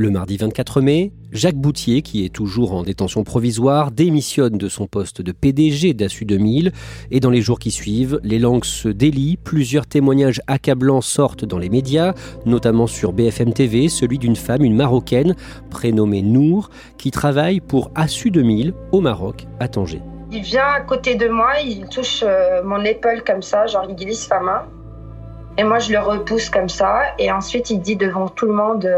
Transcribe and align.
Le 0.00 0.10
mardi 0.10 0.36
24 0.36 0.80
mai, 0.80 1.10
Jacques 1.32 1.56
Boutier, 1.56 2.02
qui 2.02 2.24
est 2.24 2.28
toujours 2.28 2.72
en 2.72 2.84
détention 2.84 3.24
provisoire, 3.24 3.90
démissionne 3.90 4.56
de 4.56 4.68
son 4.68 4.86
poste 4.86 5.22
de 5.22 5.32
PDG 5.32 5.92
d'Assu 5.92 6.24
2000 6.24 6.70
et 7.10 7.18
dans 7.18 7.30
les 7.30 7.40
jours 7.40 7.58
qui 7.58 7.72
suivent, 7.72 8.20
les 8.22 8.38
langues 8.38 8.64
se 8.64 8.88
délient, 8.88 9.38
plusieurs 9.38 9.88
témoignages 9.88 10.40
accablants 10.46 11.00
sortent 11.00 11.44
dans 11.44 11.58
les 11.58 11.68
médias, 11.68 12.14
notamment 12.46 12.86
sur 12.86 13.12
BFM 13.12 13.52
TV, 13.52 13.88
celui 13.88 14.18
d'une 14.18 14.36
femme, 14.36 14.62
une 14.62 14.76
marocaine, 14.76 15.34
prénommée 15.68 16.22
Nour, 16.22 16.70
qui 16.96 17.10
travaille 17.10 17.58
pour 17.58 17.90
Assu 17.96 18.30
2000 18.30 18.74
au 18.92 19.00
Maroc, 19.00 19.48
à 19.58 19.66
Tanger. 19.66 20.00
Il 20.30 20.42
vient 20.42 20.74
à 20.76 20.80
côté 20.82 21.16
de 21.16 21.26
moi, 21.26 21.54
il 21.64 21.88
touche 21.88 22.22
euh, 22.24 22.62
mon 22.62 22.84
épaule 22.84 23.24
comme 23.26 23.42
ça, 23.42 23.66
genre 23.66 23.86
il 23.88 23.96
glisse 23.96 24.28
sa 24.28 24.38
main. 24.38 24.62
Et 25.56 25.64
moi 25.64 25.80
je 25.80 25.90
le 25.90 25.98
repousse 25.98 26.50
comme 26.50 26.68
ça 26.68 27.00
et 27.18 27.32
ensuite 27.32 27.70
il 27.70 27.80
dit 27.80 27.96
devant 27.96 28.28
tout 28.28 28.46
le 28.46 28.54
monde... 28.54 28.88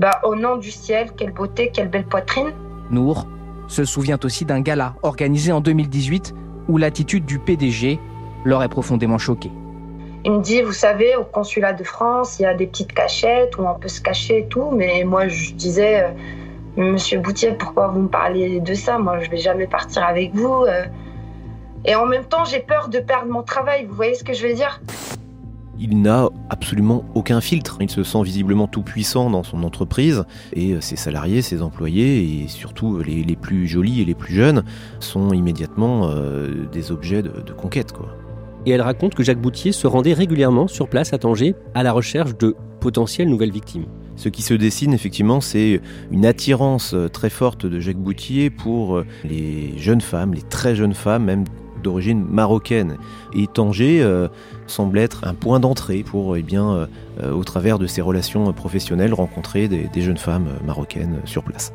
Bah, 0.00 0.18
au 0.24 0.34
nom 0.34 0.56
du 0.56 0.70
ciel, 0.70 1.10
quelle 1.14 1.30
beauté, 1.30 1.70
quelle 1.74 1.90
belle 1.90 2.06
poitrine. 2.06 2.54
Nour 2.90 3.26
se 3.68 3.84
souvient 3.84 4.18
aussi 4.24 4.46
d'un 4.46 4.62
gala 4.62 4.94
organisé 5.02 5.52
en 5.52 5.60
2018 5.60 6.34
où 6.68 6.78
l'attitude 6.78 7.26
du 7.26 7.38
PDG 7.38 8.00
l'aurait 8.46 8.70
profondément 8.70 9.18
choqué. 9.18 9.50
Il 10.24 10.32
me 10.32 10.40
dit, 10.40 10.62
vous 10.62 10.72
savez, 10.72 11.16
au 11.16 11.24
consulat 11.24 11.74
de 11.74 11.84
France, 11.84 12.38
il 12.38 12.44
y 12.44 12.46
a 12.46 12.54
des 12.54 12.66
petites 12.66 12.94
cachettes 12.94 13.58
où 13.58 13.66
on 13.66 13.74
peut 13.74 13.88
se 13.88 14.00
cacher 14.00 14.38
et 14.38 14.46
tout. 14.46 14.70
Mais 14.70 15.04
moi, 15.04 15.28
je 15.28 15.52
disais, 15.52 16.04
euh, 16.04 16.08
Monsieur 16.78 17.18
Boutier, 17.18 17.52
pourquoi 17.52 17.88
vous 17.88 18.00
me 18.00 18.08
parlez 18.08 18.60
de 18.60 18.72
ça? 18.72 18.98
Moi, 18.98 19.18
je 19.20 19.28
vais 19.28 19.36
jamais 19.36 19.66
partir 19.66 20.02
avec 20.02 20.34
vous. 20.34 20.64
Euh. 20.64 20.86
Et 21.84 21.94
en 21.94 22.06
même 22.06 22.24
temps, 22.24 22.46
j'ai 22.46 22.60
peur 22.60 22.88
de 22.88 23.00
perdre 23.00 23.30
mon 23.30 23.42
travail. 23.42 23.84
Vous 23.84 23.96
voyez 23.96 24.14
ce 24.14 24.24
que 24.24 24.32
je 24.32 24.46
veux 24.46 24.54
dire? 24.54 24.80
Il 25.80 26.02
n'a 26.02 26.28
absolument 26.50 27.04
aucun 27.14 27.40
filtre. 27.40 27.78
Il 27.80 27.90
se 27.90 28.02
sent 28.02 28.22
visiblement 28.22 28.68
tout 28.68 28.82
puissant 28.82 29.30
dans 29.30 29.42
son 29.42 29.64
entreprise 29.64 30.24
et 30.52 30.72
euh, 30.72 30.80
ses 30.80 30.96
salariés, 30.96 31.42
ses 31.42 31.62
employés 31.62 32.42
et 32.42 32.48
surtout 32.48 32.96
euh, 32.96 33.02
les, 33.02 33.36
plus 33.36 33.66
jolis 33.66 34.00
et 34.00 34.04
les 34.04 34.14
plus 34.14 34.34
jeunes 34.34 34.62
sont 35.00 35.32
immédiatement 35.32 36.08
euh, 36.10 36.66
des 36.70 36.92
objets 36.92 37.22
de, 37.22 37.30
conquête. 37.52 37.92
Quoi. 37.92 38.08
Et 38.66 38.72
elle 38.72 38.82
raconte 38.82 39.14
que 39.14 39.22
Jacques 39.22 39.40
Boutier 39.40 39.72
se 39.72 39.86
rendait 39.86 40.12
régulièrement 40.12 40.68
sur 40.68 40.88
place 40.88 41.14
à 41.14 41.18
Tanger 41.18 41.54
à 41.74 41.82
la 41.82 41.92
recherche 41.92 42.36
de 42.36 42.54
potentielles 42.80 43.28
nouvelles 43.28 43.52
victimes. 43.52 43.86
Ce 44.16 44.28
qui 44.28 44.42
se 44.42 44.52
dessine 44.52 44.92
effectivement, 44.92 45.40
c'est 45.40 45.80
une 46.10 46.26
attirance 46.26 46.94
très 47.12 47.30
forte 47.30 47.64
de 47.64 47.80
Jacques 47.80 47.96
Boutier 47.96 48.50
pour 48.50 49.02
les 49.24 49.78
jeunes 49.78 50.02
femmes, 50.02 50.34
les 50.34 50.42
très 50.42 50.76
jeunes 50.76 50.92
femmes, 50.92 51.24
même 51.24 51.44
d'origine 51.80 52.24
marocaine. 52.24 52.96
Et 53.32 53.46
Tanger 53.46 54.02
euh, 54.02 54.28
semble 54.66 54.98
être 54.98 55.26
un 55.26 55.34
point 55.34 55.60
d'entrée 55.60 56.02
pour, 56.02 56.36
eh 56.36 56.42
bien, 56.42 56.88
euh, 57.22 57.32
au 57.32 57.44
travers 57.44 57.78
de 57.78 57.86
ses 57.86 58.00
relations 58.00 58.52
professionnelles, 58.52 59.14
rencontrer 59.14 59.68
des 59.68 60.00
jeunes 60.00 60.16
femmes 60.16 60.48
marocaines 60.64 61.20
sur 61.24 61.42
place. 61.42 61.72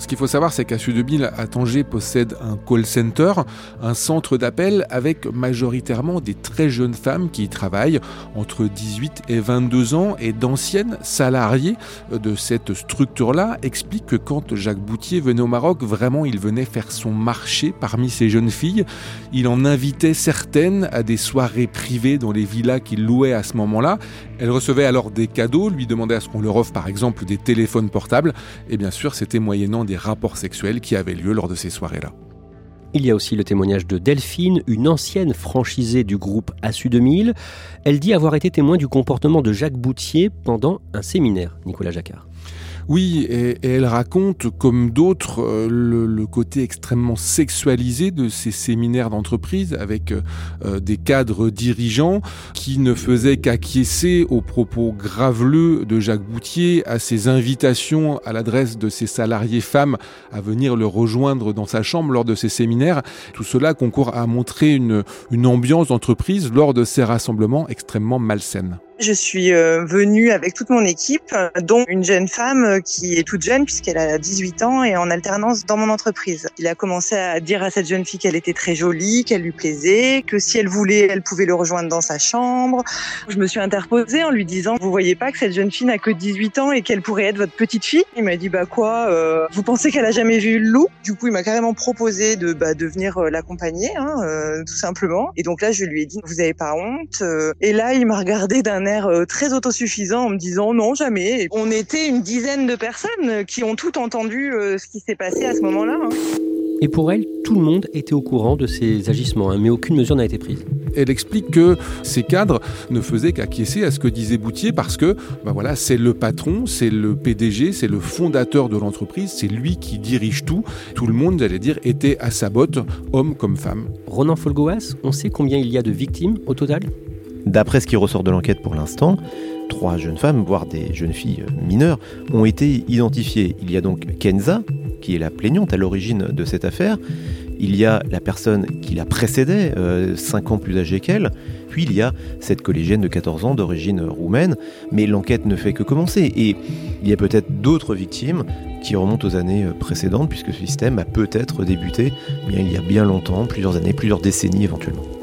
Ce 0.00 0.08
qu'il 0.08 0.16
faut 0.16 0.26
savoir, 0.26 0.50
c'est 0.54 0.64
qu'à 0.64 0.78
Sud 0.78 0.96
2000, 0.96 1.30
à 1.36 1.46
Tanger, 1.46 1.84
possède 1.84 2.34
un 2.40 2.56
call 2.56 2.86
center, 2.86 3.34
un 3.82 3.92
centre 3.92 4.38
d'appel 4.38 4.86
avec 4.88 5.26
majoritairement 5.26 6.22
des 6.22 6.32
très 6.32 6.70
jeunes 6.70 6.94
femmes 6.94 7.28
qui 7.30 7.44
y 7.44 7.48
travaillent, 7.50 8.00
entre 8.34 8.64
18 8.64 9.24
et 9.28 9.40
22 9.40 9.92
ans, 9.92 10.16
et 10.18 10.32
d'anciennes 10.32 10.96
salariées 11.02 11.76
de 12.10 12.34
cette 12.34 12.72
structure-là 12.72 13.58
expliquent 13.62 14.06
que 14.06 14.16
quand 14.16 14.54
Jacques 14.54 14.80
Boutier 14.80 15.20
venait 15.20 15.42
au 15.42 15.46
Maroc, 15.46 15.82
vraiment, 15.82 16.24
il 16.24 16.38
venait 16.38 16.64
faire 16.64 16.90
son 16.92 17.12
marché 17.12 17.74
parmi 17.78 18.08
ces 18.08 18.30
jeunes 18.30 18.50
filles. 18.50 18.86
Il 19.34 19.48
en 19.48 19.66
invitait 19.66 20.14
certaines 20.14 20.88
à 20.92 21.02
des 21.02 21.18
soirées 21.18 21.66
privées 21.66 22.16
dans 22.16 22.32
les 22.32 22.46
villas 22.46 22.80
qu'il 22.80 23.04
louait 23.04 23.34
à 23.34 23.42
ce 23.42 23.54
moment-là. 23.58 23.98
Elles 24.40 24.50
recevaient 24.50 24.86
alors 24.86 25.10
des 25.10 25.26
cadeaux, 25.26 25.68
lui 25.68 25.86
demandaient 25.86 26.14
à 26.14 26.20
ce 26.20 26.30
qu'on 26.30 26.40
leur 26.40 26.56
offre 26.56 26.72
par 26.72 26.88
exemple 26.88 27.26
des 27.26 27.36
téléphones 27.36 27.90
portables, 27.90 28.32
et 28.70 28.78
bien 28.78 28.90
sûr, 28.90 29.14
c'était 29.14 29.38
moyennant 29.38 29.84
des 29.84 29.96
rapports 29.96 30.38
sexuels 30.38 30.80
qui 30.80 30.96
avaient 30.96 31.14
lieu 31.14 31.34
lors 31.34 31.46
de 31.46 31.54
ces 31.54 31.68
soirées-là. 31.68 32.12
Il 32.94 33.04
y 33.04 33.10
a 33.10 33.14
aussi 33.14 33.36
le 33.36 33.44
témoignage 33.44 33.86
de 33.86 33.98
Delphine, 33.98 34.62
une 34.66 34.88
ancienne 34.88 35.34
franchisée 35.34 36.04
du 36.04 36.16
groupe 36.16 36.52
ASU 36.62 36.88
2000. 36.88 37.34
Elle 37.84 38.00
dit 38.00 38.14
avoir 38.14 38.34
été 38.34 38.50
témoin 38.50 38.78
du 38.78 38.88
comportement 38.88 39.42
de 39.42 39.52
Jacques 39.52 39.76
Boutier 39.76 40.30
pendant 40.30 40.80
un 40.94 41.02
séminaire, 41.02 41.58
Nicolas 41.66 41.92
Jacquard. 41.92 42.26
Oui, 42.88 43.26
et, 43.28 43.56
elle 43.62 43.84
raconte, 43.84 44.48
comme 44.56 44.90
d'autres, 44.90 45.42
euh, 45.42 45.68
le, 45.70 46.26
côté 46.26 46.62
extrêmement 46.62 47.16
sexualisé 47.16 48.10
de 48.10 48.28
ces 48.28 48.50
séminaires 48.50 49.10
d'entreprise 49.10 49.74
avec 49.74 50.12
euh, 50.12 50.20
euh, 50.64 50.80
des 50.80 50.96
cadres 50.96 51.50
dirigeants 51.50 52.20
qui 52.54 52.78
ne 52.78 52.94
faisaient 52.94 53.38
qu'acquiescer 53.38 54.26
aux 54.28 54.42
propos 54.42 54.92
graveleux 54.92 55.84
de 55.84 55.98
Jacques 55.98 56.22
Boutier, 56.22 56.86
à 56.86 56.98
ses 56.98 57.28
invitations 57.28 58.20
à 58.24 58.32
l'adresse 58.32 58.78
de 58.78 58.88
ses 58.88 59.06
salariés 59.06 59.60
femmes 59.60 59.96
à 60.30 60.40
venir 60.40 60.76
le 60.76 60.86
rejoindre 60.86 61.52
dans 61.52 61.66
sa 61.66 61.82
chambre 61.82 62.12
lors 62.12 62.24
de 62.24 62.34
ces 62.34 62.48
séminaires. 62.48 63.02
Tout 63.32 63.44
cela 63.44 63.74
concourt 63.74 64.14
à 64.14 64.26
montrer 64.26 64.74
une 64.74 65.46
ambiance 65.46 65.88
d'entreprise 65.88 66.52
lors 66.52 66.74
de 66.74 66.84
ces 66.84 67.02
rassemblements 67.02 67.68
extrêmement 67.68 68.18
malsaines. 68.18 68.78
Je 69.00 69.14
suis 69.14 69.54
euh, 69.54 69.82
venue 69.86 70.30
avec 70.30 70.52
toute 70.52 70.68
mon 70.68 70.84
équipe, 70.84 71.34
dont 71.62 71.86
une 71.88 72.04
jeune 72.04 72.28
femme 72.28 72.64
euh, 72.64 72.80
qui 72.80 73.14
est 73.14 73.22
toute 73.22 73.40
jeune 73.40 73.64
puisqu'elle 73.64 73.96
a 73.96 74.18
18 74.18 74.62
ans 74.62 74.84
et 74.84 74.94
en 74.94 75.10
alternance 75.10 75.64
dans 75.64 75.78
mon 75.78 75.88
entreprise. 75.88 76.46
Il 76.58 76.66
a 76.66 76.74
commencé 76.74 77.16
à 77.16 77.40
dire 77.40 77.62
à 77.62 77.70
cette 77.70 77.88
jeune 77.88 78.04
fille 78.04 78.18
qu'elle 78.18 78.36
était 78.36 78.52
très 78.52 78.74
jolie, 78.74 79.24
qu'elle 79.24 79.40
lui 79.40 79.52
plaisait, 79.52 80.22
que 80.26 80.38
si 80.38 80.58
elle 80.58 80.68
voulait, 80.68 81.08
elle 81.08 81.22
pouvait 81.22 81.46
le 81.46 81.54
rejoindre 81.54 81.88
dans 81.88 82.02
sa 82.02 82.18
chambre. 82.18 82.84
Je 83.26 83.38
me 83.38 83.46
suis 83.46 83.58
interposée 83.58 84.22
en 84.22 84.28
lui 84.28 84.44
disant, 84.44 84.76
vous 84.78 84.90
voyez 84.90 85.14
pas 85.14 85.32
que 85.32 85.38
cette 85.38 85.54
jeune 85.54 85.70
fille 85.70 85.86
n'a 85.86 85.96
que 85.96 86.10
18 86.10 86.58
ans 86.58 86.70
et 86.70 86.82
qu'elle 86.82 87.00
pourrait 87.00 87.24
être 87.24 87.38
votre 87.38 87.56
petite 87.56 87.86
fille? 87.86 88.04
Il 88.18 88.24
m'a 88.24 88.36
dit, 88.36 88.50
bah 88.50 88.66
quoi, 88.66 89.06
euh, 89.08 89.46
vous 89.52 89.62
pensez 89.62 89.90
qu'elle 89.90 90.04
a 90.04 90.10
jamais 90.10 90.40
vu 90.40 90.58
le 90.58 90.68
loup? 90.68 90.88
Du 91.04 91.14
coup, 91.14 91.28
il 91.28 91.32
m'a 91.32 91.42
carrément 91.42 91.72
proposé 91.72 92.36
de, 92.36 92.52
bah, 92.52 92.74
de 92.74 92.86
venir 92.86 93.18
l'accompagner, 93.18 93.88
hein, 93.96 94.62
tout 94.66 94.76
simplement. 94.76 95.30
Et 95.38 95.42
donc 95.42 95.62
là, 95.62 95.72
je 95.72 95.86
lui 95.86 96.02
ai 96.02 96.06
dit, 96.06 96.20
vous 96.24 96.38
avez 96.40 96.52
pas 96.52 96.74
honte 96.74 97.22
Et 97.62 97.72
là, 97.72 97.94
il 97.94 98.04
m'a 98.04 98.18
regardé 98.18 98.60
d'un 98.60 98.89
euh, 98.98 99.24
très 99.24 99.52
autosuffisant 99.52 100.26
en 100.26 100.30
me 100.30 100.36
disant 100.36 100.74
non, 100.74 100.94
jamais. 100.94 101.48
On 101.52 101.70
était 101.70 102.08
une 102.08 102.22
dizaine 102.22 102.66
de 102.66 102.76
personnes 102.76 103.44
qui 103.46 103.64
ont 103.64 103.76
tout 103.76 103.98
entendu 103.98 104.52
euh, 104.52 104.78
ce 104.78 104.86
qui 104.86 105.00
s'est 105.00 105.16
passé 105.16 105.44
à 105.44 105.54
ce 105.54 105.60
moment-là. 105.60 105.98
Hein. 106.02 106.08
Et 106.82 106.88
pour 106.88 107.12
elle, 107.12 107.26
tout 107.44 107.54
le 107.54 107.60
monde 107.60 107.88
était 107.92 108.14
au 108.14 108.22
courant 108.22 108.56
de 108.56 108.66
ces 108.66 109.10
agissements, 109.10 109.50
hein, 109.50 109.58
mais 109.60 109.68
aucune 109.68 109.96
mesure 109.96 110.16
n'a 110.16 110.24
été 110.24 110.38
prise. 110.38 110.64
Elle 110.96 111.10
explique 111.10 111.50
que 111.50 111.76
ces 112.02 112.22
cadres 112.22 112.60
ne 112.88 113.02
faisaient 113.02 113.32
qu'acquiescer 113.32 113.84
à 113.84 113.90
ce 113.90 113.98
que 113.98 114.08
disait 114.08 114.38
Boutier 114.38 114.72
parce 114.72 114.96
que 114.96 115.14
ben 115.44 115.52
voilà, 115.52 115.76
c'est 115.76 115.98
le 115.98 116.14
patron, 116.14 116.64
c'est 116.64 116.88
le 116.88 117.14
PDG, 117.14 117.72
c'est 117.72 117.86
le 117.86 118.00
fondateur 118.00 118.70
de 118.70 118.78
l'entreprise, 118.78 119.30
c'est 119.30 119.46
lui 119.46 119.76
qui 119.76 119.98
dirige 119.98 120.46
tout. 120.46 120.64
Tout 120.94 121.06
le 121.06 121.12
monde, 121.12 121.38
j'allais 121.38 121.58
dire, 121.58 121.78
était 121.84 122.16
à 122.18 122.30
sa 122.30 122.48
botte, 122.48 122.78
homme 123.12 123.34
comme 123.34 123.58
femme. 123.58 123.84
Ronan 124.06 124.36
Folgoas, 124.36 124.94
on 125.02 125.12
sait 125.12 125.28
combien 125.28 125.58
il 125.58 125.68
y 125.68 125.76
a 125.76 125.82
de 125.82 125.90
victimes 125.90 126.38
au 126.46 126.54
total? 126.54 126.80
D'après 127.46 127.80
ce 127.80 127.86
qui 127.86 127.96
ressort 127.96 128.22
de 128.22 128.30
l'enquête 128.30 128.60
pour 128.62 128.74
l'instant, 128.74 129.16
trois 129.68 129.96
jeunes 129.96 130.18
femmes, 130.18 130.44
voire 130.44 130.66
des 130.66 130.92
jeunes 130.92 131.12
filles 131.12 131.44
mineures, 131.66 131.98
ont 132.32 132.44
été 132.44 132.84
identifiées. 132.88 133.56
Il 133.62 133.70
y 133.70 133.76
a 133.76 133.80
donc 133.80 134.18
Kenza, 134.18 134.62
qui 135.00 135.14
est 135.14 135.18
la 135.18 135.30
plaignante 135.30 135.72
à 135.72 135.76
l'origine 135.76 136.28
de 136.30 136.44
cette 136.44 136.64
affaire. 136.66 136.98
Il 137.58 137.76
y 137.76 137.84
a 137.84 138.02
la 138.10 138.20
personne 138.20 138.66
qui 138.80 138.94
la 138.94 139.04
précédait, 139.04 139.72
euh, 139.76 140.16
5 140.16 140.50
ans 140.50 140.58
plus 140.58 140.78
âgée 140.78 141.00
qu'elle. 141.00 141.30
Puis 141.68 141.84
il 141.84 141.92
y 141.92 142.02
a 142.02 142.12
cette 142.40 142.62
collégienne 142.62 143.02
de 143.02 143.08
14 143.08 143.44
ans 143.44 143.54
d'origine 143.54 144.00
roumaine. 144.00 144.56
Mais 144.92 145.06
l'enquête 145.06 145.46
ne 145.46 145.56
fait 145.56 145.72
que 145.72 145.82
commencer. 145.82 146.32
Et 146.36 146.56
il 147.02 147.08
y 147.08 147.12
a 147.12 147.16
peut-être 147.16 147.60
d'autres 147.60 147.94
victimes 147.94 148.44
qui 148.82 148.96
remontent 148.96 149.28
aux 149.28 149.36
années 149.36 149.66
précédentes, 149.78 150.30
puisque 150.30 150.52
ce 150.52 150.60
système 150.60 150.98
a 150.98 151.04
peut-être 151.04 151.64
débuté 151.64 152.12
bien, 152.48 152.60
il 152.60 152.72
y 152.72 152.78
a 152.78 152.82
bien 152.82 153.04
longtemps, 153.04 153.44
plusieurs 153.46 153.76
années, 153.76 153.92
plusieurs 153.92 154.20
décennies 154.20 154.64
éventuellement. 154.64 155.19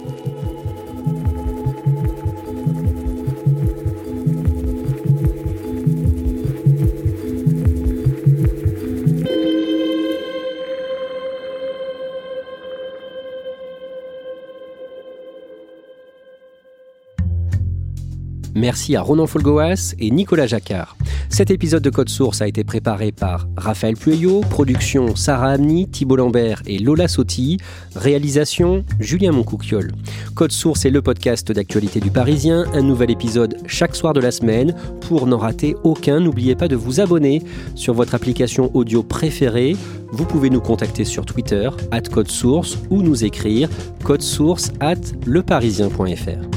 Merci 18.67 18.97
à 18.97 19.01
Ronan 19.01 19.27
Folgoas 19.27 19.95
et 19.97 20.11
Nicolas 20.11 20.45
Jacquard. 20.45 20.97
Cet 21.29 21.51
épisode 21.51 21.81
de 21.81 21.89
Code 21.89 22.09
Source 22.09 22.41
a 22.41 22.49
été 22.49 22.65
préparé 22.65 23.13
par 23.13 23.47
Raphaël 23.55 23.95
Pueyo, 23.95 24.41
production 24.41 25.15
Sarah 25.15 25.51
Amni, 25.51 25.87
Thibault 25.87 26.17
Lambert 26.17 26.63
et 26.65 26.77
Lola 26.77 27.07
Sotti, 27.07 27.59
réalisation 27.95 28.83
Julien 28.99 29.31
Moncouquiol. 29.31 29.93
Code 30.35 30.51
Source 30.51 30.83
est 30.83 30.89
le 30.89 31.01
podcast 31.01 31.49
d'actualité 31.49 32.01
du 32.01 32.11
Parisien, 32.11 32.65
un 32.73 32.81
nouvel 32.81 33.09
épisode 33.09 33.55
chaque 33.67 33.95
soir 33.95 34.11
de 34.11 34.19
la 34.19 34.31
semaine. 34.31 34.75
Pour 34.99 35.27
n'en 35.27 35.37
rater 35.37 35.77
aucun, 35.85 36.19
n'oubliez 36.19 36.55
pas 36.55 36.67
de 36.67 36.75
vous 36.75 36.99
abonner 36.99 37.43
sur 37.75 37.93
votre 37.93 38.15
application 38.15 38.69
audio 38.75 39.01
préférée. 39.01 39.77
Vous 40.11 40.25
pouvez 40.25 40.49
nous 40.49 40.59
contacter 40.59 41.05
sur 41.05 41.25
Twitter, 41.25 41.69
at 41.91 42.01
Code 42.01 42.29
Source, 42.29 42.77
ou 42.89 43.01
nous 43.01 43.23
écrire 43.23 43.69
source 44.19 44.73
at 44.81 44.95
leparisien.fr. 45.25 46.56